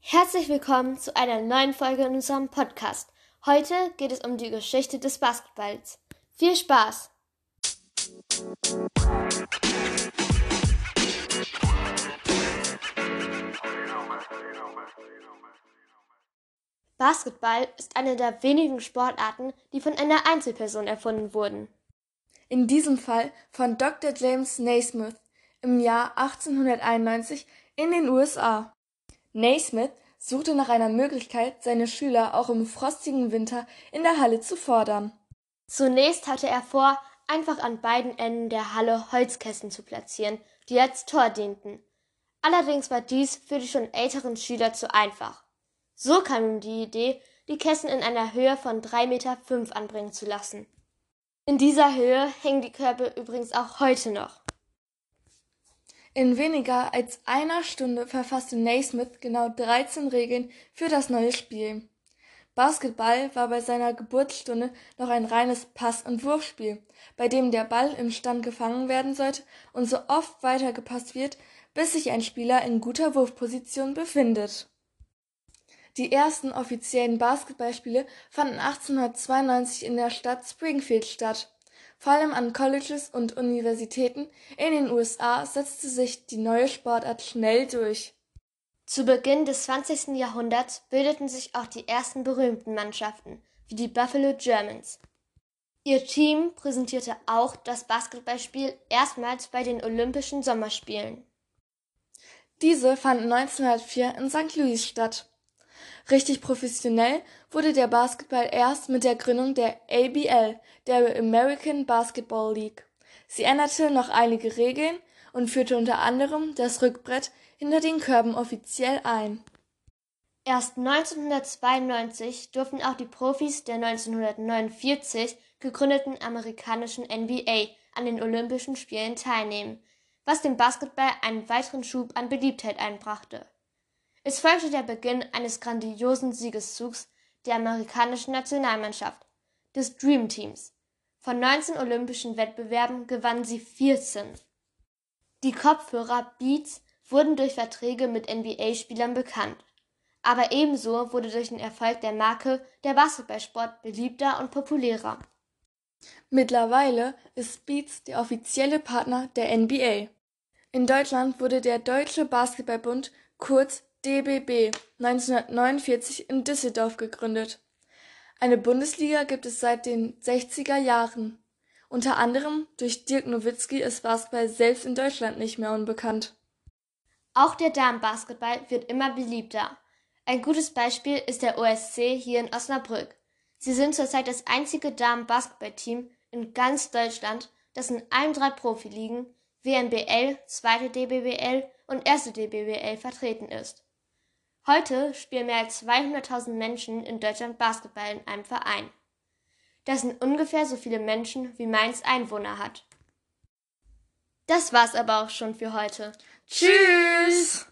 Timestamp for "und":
66.02-66.24, 69.72-69.86, 83.10-83.36, 115.32-115.48, 154.40-154.50, 191.88-192.06